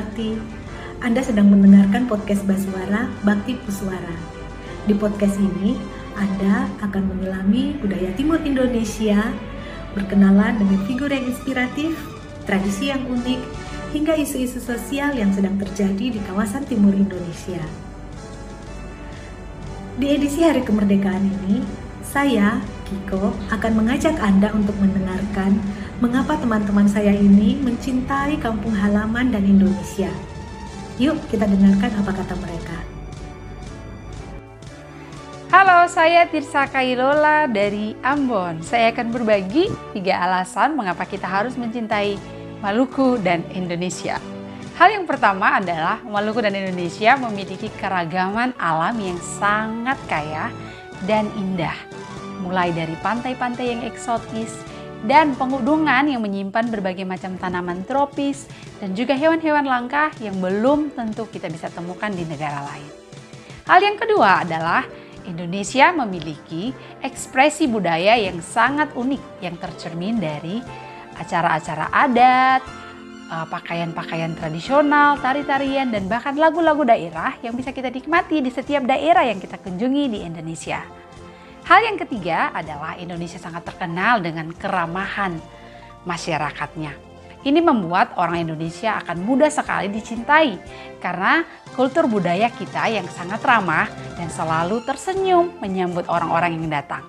Susanti. 0.00 0.32
Anda 1.04 1.20
sedang 1.20 1.52
mendengarkan 1.52 2.08
podcast 2.08 2.40
Baswara 2.48 3.12
Bakti 3.20 3.52
Puswara. 3.60 4.16
Di 4.88 4.96
podcast 4.96 5.36
ini, 5.36 5.76
Anda 6.16 6.72
akan 6.80 7.04
menyelami 7.04 7.76
budaya 7.84 8.08
timur 8.16 8.40
Indonesia, 8.40 9.28
berkenalan 9.92 10.56
dengan 10.56 10.80
figur 10.88 11.12
yang 11.12 11.28
inspiratif, 11.28 12.00
tradisi 12.48 12.88
yang 12.88 13.04
unik, 13.12 13.40
hingga 13.92 14.16
isu-isu 14.16 14.56
sosial 14.56 15.12
yang 15.12 15.36
sedang 15.36 15.60
terjadi 15.60 16.16
di 16.16 16.20
kawasan 16.24 16.64
timur 16.64 16.96
Indonesia. 16.96 17.60
Di 20.00 20.16
edisi 20.16 20.40
Hari 20.40 20.64
Kemerdekaan 20.64 21.28
ini, 21.28 21.60
saya, 22.00 22.56
Kiko, 22.90 23.30
akan 23.54 23.72
mengajak 23.78 24.18
Anda 24.18 24.50
untuk 24.50 24.74
mendengarkan 24.82 25.62
mengapa 26.02 26.34
teman-teman 26.34 26.90
saya 26.90 27.14
ini 27.14 27.54
mencintai 27.62 28.34
kampung 28.42 28.74
halaman 28.74 29.30
dan 29.30 29.46
Indonesia. 29.46 30.10
Yuk 30.98 31.14
kita 31.30 31.46
dengarkan 31.46 32.02
apa 32.02 32.10
kata 32.10 32.34
mereka. 32.42 32.78
Halo, 35.54 35.86
saya 35.86 36.26
Tirsa 36.26 36.66
Kailola 36.66 37.46
dari 37.46 37.94
Ambon. 38.02 38.58
Saya 38.66 38.90
akan 38.90 39.14
berbagi 39.14 39.70
tiga 39.94 40.18
alasan 40.26 40.74
mengapa 40.74 41.06
kita 41.06 41.30
harus 41.30 41.54
mencintai 41.54 42.18
Maluku 42.58 43.22
dan 43.22 43.46
Indonesia. 43.54 44.18
Hal 44.74 44.98
yang 44.98 45.06
pertama 45.06 45.62
adalah 45.62 46.02
Maluku 46.02 46.42
dan 46.42 46.58
Indonesia 46.58 47.14
memiliki 47.14 47.70
keragaman 47.78 48.50
alam 48.58 48.98
yang 48.98 49.18
sangat 49.22 49.98
kaya 50.10 50.50
dan 51.06 51.30
indah. 51.38 51.99
Mulai 52.40 52.72
dari 52.72 52.96
pantai-pantai 52.98 53.66
yang 53.70 53.82
eksotis, 53.84 54.52
dan 55.04 55.32
pengudungan 55.32 56.12
yang 56.12 56.20
menyimpan 56.20 56.68
berbagai 56.68 57.08
macam 57.08 57.40
tanaman 57.40 57.88
tropis 57.88 58.44
dan 58.84 58.92
juga 58.92 59.16
hewan-hewan 59.16 59.64
langka 59.64 60.12
yang 60.20 60.36
belum 60.36 60.92
tentu 60.92 61.24
kita 61.28 61.48
bisa 61.48 61.72
temukan 61.72 62.12
di 62.12 62.24
negara 62.28 62.60
lain. 62.68 62.90
Hal 63.64 63.80
yang 63.80 63.96
kedua 63.96 64.44
adalah 64.44 64.84
Indonesia 65.24 65.92
memiliki 65.92 66.72
ekspresi 67.00 67.68
budaya 67.68 68.16
yang 68.16 68.40
sangat 68.44 68.92
unik 68.92 69.22
yang 69.40 69.56
tercermin 69.56 70.20
dari 70.20 70.60
acara-acara 71.16 71.92
adat, 71.92 72.60
eh, 73.30 73.46
pakaian-pakaian 73.48 74.32
tradisional, 74.36 75.20
tari-tarian, 75.20 75.92
dan 75.92 76.08
bahkan 76.08 76.36
lagu-lagu 76.36 76.84
daerah 76.84 77.36
yang 77.40 77.56
bisa 77.56 77.72
kita 77.72 77.88
nikmati 77.88 78.40
di 78.44 78.50
setiap 78.52 78.84
daerah 78.84 79.24
yang 79.24 79.40
kita 79.40 79.60
kunjungi 79.60 80.04
di 80.12 80.18
Indonesia. 80.24 80.99
Hal 81.70 81.86
yang 81.86 82.02
ketiga 82.02 82.50
adalah 82.50 82.98
Indonesia 82.98 83.38
sangat 83.38 83.62
terkenal 83.62 84.18
dengan 84.18 84.50
keramahan 84.50 85.38
masyarakatnya. 86.02 86.98
Ini 87.46 87.62
membuat 87.62 88.18
orang 88.18 88.42
Indonesia 88.42 88.98
akan 88.98 89.22
mudah 89.22 89.46
sekali 89.54 89.86
dicintai 89.86 90.58
karena 90.98 91.46
kultur 91.78 92.10
budaya 92.10 92.50
kita 92.50 92.90
yang 92.90 93.06
sangat 93.06 93.38
ramah 93.46 93.86
dan 94.18 94.26
selalu 94.34 94.82
tersenyum 94.82 95.62
menyambut 95.62 96.10
orang-orang 96.10 96.58
yang 96.58 96.66
datang. 96.74 97.06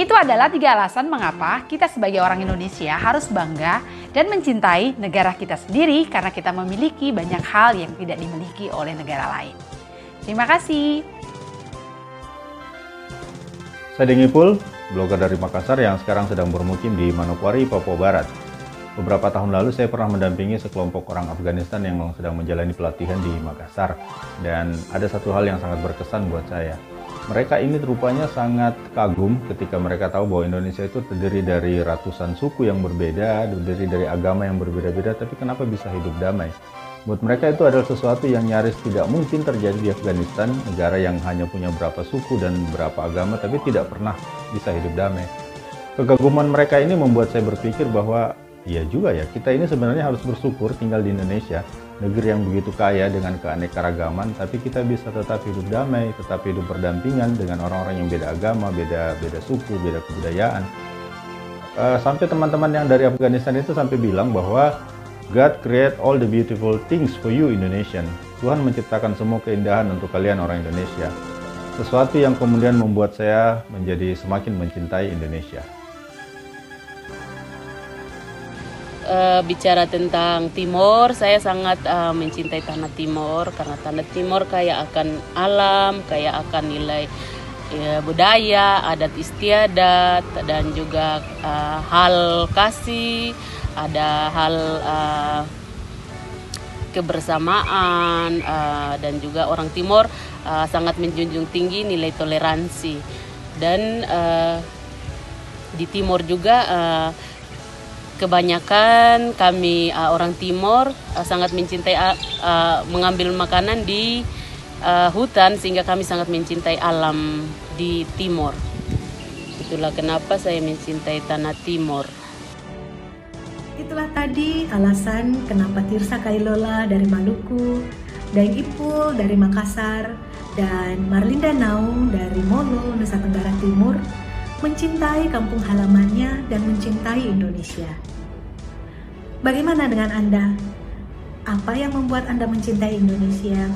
Itu 0.00 0.16
adalah 0.16 0.48
tiga 0.48 0.72
alasan 0.72 1.12
mengapa 1.12 1.68
kita 1.68 1.84
sebagai 1.92 2.24
orang 2.24 2.48
Indonesia 2.48 2.96
harus 2.96 3.28
bangga 3.28 3.84
dan 4.16 4.32
mencintai 4.32 4.96
negara 4.96 5.36
kita 5.36 5.60
sendiri 5.60 6.08
karena 6.08 6.32
kita 6.32 6.48
memiliki 6.48 7.12
banyak 7.12 7.44
hal 7.44 7.76
yang 7.76 7.92
tidak 8.00 8.24
dimiliki 8.24 8.72
oleh 8.72 8.96
negara 8.96 9.28
lain. 9.36 9.56
Terima 10.24 10.48
kasih. 10.48 11.04
Saya 13.96 14.12
Dengipul, 14.12 14.60
blogger 14.92 15.16
dari 15.16 15.40
Makassar 15.40 15.80
yang 15.80 15.96
sekarang 15.96 16.28
sedang 16.28 16.52
bermukim 16.52 17.00
di 17.00 17.08
Manokwari, 17.16 17.64
Papua 17.64 17.96
Barat. 17.96 18.28
Beberapa 18.92 19.32
tahun 19.32 19.48
lalu 19.48 19.72
saya 19.72 19.88
pernah 19.88 20.12
mendampingi 20.12 20.60
sekelompok 20.60 21.08
orang 21.16 21.32
Afghanistan 21.32 21.80
yang 21.80 22.12
sedang 22.12 22.36
menjalani 22.36 22.76
pelatihan 22.76 23.16
di 23.24 23.32
Makassar. 23.40 23.96
Dan 24.44 24.76
ada 24.92 25.08
satu 25.08 25.32
hal 25.32 25.48
yang 25.48 25.56
sangat 25.56 25.80
berkesan 25.80 26.28
buat 26.28 26.44
saya. 26.44 26.76
Mereka 27.32 27.56
ini 27.56 27.80
rupanya 27.80 28.28
sangat 28.28 28.76
kagum 28.92 29.40
ketika 29.48 29.80
mereka 29.80 30.12
tahu 30.12 30.28
bahwa 30.28 30.44
Indonesia 30.44 30.84
itu 30.84 31.00
terdiri 31.00 31.40
dari 31.40 31.80
ratusan 31.80 32.36
suku 32.36 32.68
yang 32.68 32.84
berbeda, 32.84 33.48
terdiri 33.48 33.88
dari 33.88 34.04
agama 34.04 34.44
yang 34.44 34.60
berbeda-beda, 34.60 35.16
tapi 35.16 35.40
kenapa 35.40 35.64
bisa 35.64 35.88
hidup 35.88 36.12
damai? 36.20 36.52
Buat 37.06 37.22
mereka 37.22 37.54
itu 37.54 37.62
adalah 37.62 37.86
sesuatu 37.86 38.26
yang 38.26 38.50
nyaris 38.50 38.74
tidak 38.82 39.06
mungkin 39.06 39.46
terjadi 39.46 39.78
di 39.78 39.94
Afghanistan, 39.94 40.50
negara 40.66 40.98
yang 40.98 41.22
hanya 41.22 41.46
punya 41.46 41.70
berapa 41.70 42.02
suku 42.02 42.34
dan 42.42 42.58
berapa 42.74 42.98
agama 42.98 43.38
tapi 43.38 43.62
tidak 43.62 43.94
pernah 43.94 44.18
bisa 44.50 44.74
hidup 44.74 44.90
damai. 44.98 45.22
Kegaguman 45.94 46.50
mereka 46.50 46.82
ini 46.82 46.98
membuat 46.98 47.30
saya 47.30 47.46
berpikir 47.46 47.86
bahwa 47.94 48.34
ya 48.66 48.82
juga 48.90 49.14
ya, 49.14 49.22
kita 49.30 49.54
ini 49.54 49.70
sebenarnya 49.70 50.02
harus 50.02 50.18
bersyukur 50.26 50.74
tinggal 50.82 50.98
di 50.98 51.14
Indonesia, 51.14 51.62
negeri 52.02 52.34
yang 52.34 52.42
begitu 52.42 52.74
kaya 52.74 53.06
dengan 53.06 53.38
keanekaragaman, 53.38 54.34
tapi 54.34 54.58
kita 54.58 54.82
bisa 54.82 55.06
tetap 55.14 55.46
hidup 55.46 55.62
damai, 55.70 56.10
tetap 56.18 56.42
hidup 56.42 56.66
berdampingan 56.66 57.38
dengan 57.38 57.62
orang-orang 57.70 58.02
yang 58.02 58.10
beda 58.10 58.34
agama, 58.34 58.74
beda 58.74 59.14
beda 59.22 59.38
suku, 59.46 59.78
beda 59.78 60.02
kebudayaan. 60.10 60.66
Uh, 61.78 62.02
sampai 62.02 62.26
teman-teman 62.26 62.74
yang 62.74 62.90
dari 62.90 63.06
Afghanistan 63.06 63.54
itu 63.54 63.70
sampai 63.70 63.94
bilang 63.94 64.34
bahwa 64.34 64.74
God 65.34 65.58
create 65.58 65.98
all 65.98 66.14
the 66.14 66.28
beautiful 66.28 66.78
things 66.86 67.10
for 67.18 67.34
you 67.34 67.50
Indonesian. 67.50 68.06
Tuhan 68.38 68.62
menciptakan 68.62 69.18
semua 69.18 69.42
keindahan 69.42 69.90
untuk 69.90 70.14
kalian 70.14 70.38
orang 70.38 70.62
Indonesia. 70.62 71.10
Sesuatu 71.74 72.14
yang 72.14 72.38
kemudian 72.38 72.78
membuat 72.78 73.18
saya 73.18 73.66
menjadi 73.66 74.14
semakin 74.14 74.54
mencintai 74.54 75.10
Indonesia. 75.10 75.66
Uh, 79.06 79.38
bicara 79.46 79.86
tentang 79.86 80.50
Timor, 80.50 81.14
saya 81.14 81.38
sangat 81.42 81.78
uh, 81.86 82.10
mencintai 82.14 82.62
tanah 82.62 82.90
Timor 82.94 83.50
karena 83.54 83.78
tanah 83.82 84.06
Timor 84.14 84.46
kaya 84.46 84.82
akan 84.82 85.08
alam, 85.38 86.02
kaya 86.10 86.38
akan 86.42 86.64
nilai 86.70 87.06
ya, 87.74 88.02
budaya, 88.02 88.82
adat 88.82 89.14
istiadat 89.14 90.26
dan 90.46 90.70
juga 90.74 91.22
uh, 91.42 91.78
hal 91.86 92.46
kasih 92.50 93.34
ada 93.76 94.32
hal 94.32 94.54
uh, 94.80 95.42
kebersamaan 96.96 98.40
uh, 98.40 98.94
dan 98.96 99.20
juga 99.20 99.52
orang 99.52 99.68
Timur 99.76 100.08
uh, 100.48 100.64
sangat 100.64 100.96
menjunjung 100.96 101.44
tinggi 101.52 101.84
nilai 101.84 102.08
toleransi 102.16 102.96
dan 103.60 104.00
uh, 104.08 104.56
di 105.76 105.84
Timur 105.84 106.24
juga 106.24 106.56
uh, 106.64 107.10
kebanyakan 108.16 109.36
kami 109.36 109.92
uh, 109.92 110.16
orang 110.16 110.32
Timur 110.40 110.88
uh, 110.88 111.24
sangat 111.28 111.52
mencintai 111.52 111.96
uh, 112.40 112.80
mengambil 112.88 113.28
makanan 113.36 113.84
di 113.84 114.24
uh, 114.80 115.12
hutan 115.12 115.60
sehingga 115.60 115.84
kami 115.84 116.02
sangat 116.02 116.32
mencintai 116.32 116.80
alam 116.80 117.44
di 117.76 118.08
Timur. 118.16 118.56
Itulah 119.60 119.92
kenapa 119.92 120.40
saya 120.40 120.64
mencintai 120.64 121.20
tanah 121.28 121.52
Timur. 121.60 122.08
Itulah 123.76 124.08
tadi 124.16 124.64
alasan 124.72 125.44
kenapa 125.44 125.84
Tirsa 125.84 126.16
Kailola 126.24 126.88
dari 126.88 127.04
Maluku, 127.04 127.84
Daeng 128.32 128.56
Ipul 128.56 129.12
dari 129.12 129.36
Makassar, 129.36 130.16
dan 130.56 131.04
Marlinda 131.12 131.52
Naung 131.52 132.08
dari 132.08 132.40
Molo, 132.48 132.96
Nusa 132.96 133.20
Tenggara 133.20 133.52
Timur 133.60 134.00
mencintai 134.64 135.28
kampung 135.28 135.60
halamannya 135.60 136.48
dan 136.48 136.60
mencintai 136.64 137.28
Indonesia. 137.28 137.92
Bagaimana 139.44 139.84
dengan 139.84 140.08
Anda? 140.08 140.56
Apa 141.44 141.76
yang 141.76 141.92
membuat 141.92 142.24
Anda 142.32 142.48
mencintai 142.48 142.96
Indonesia? 142.96 143.68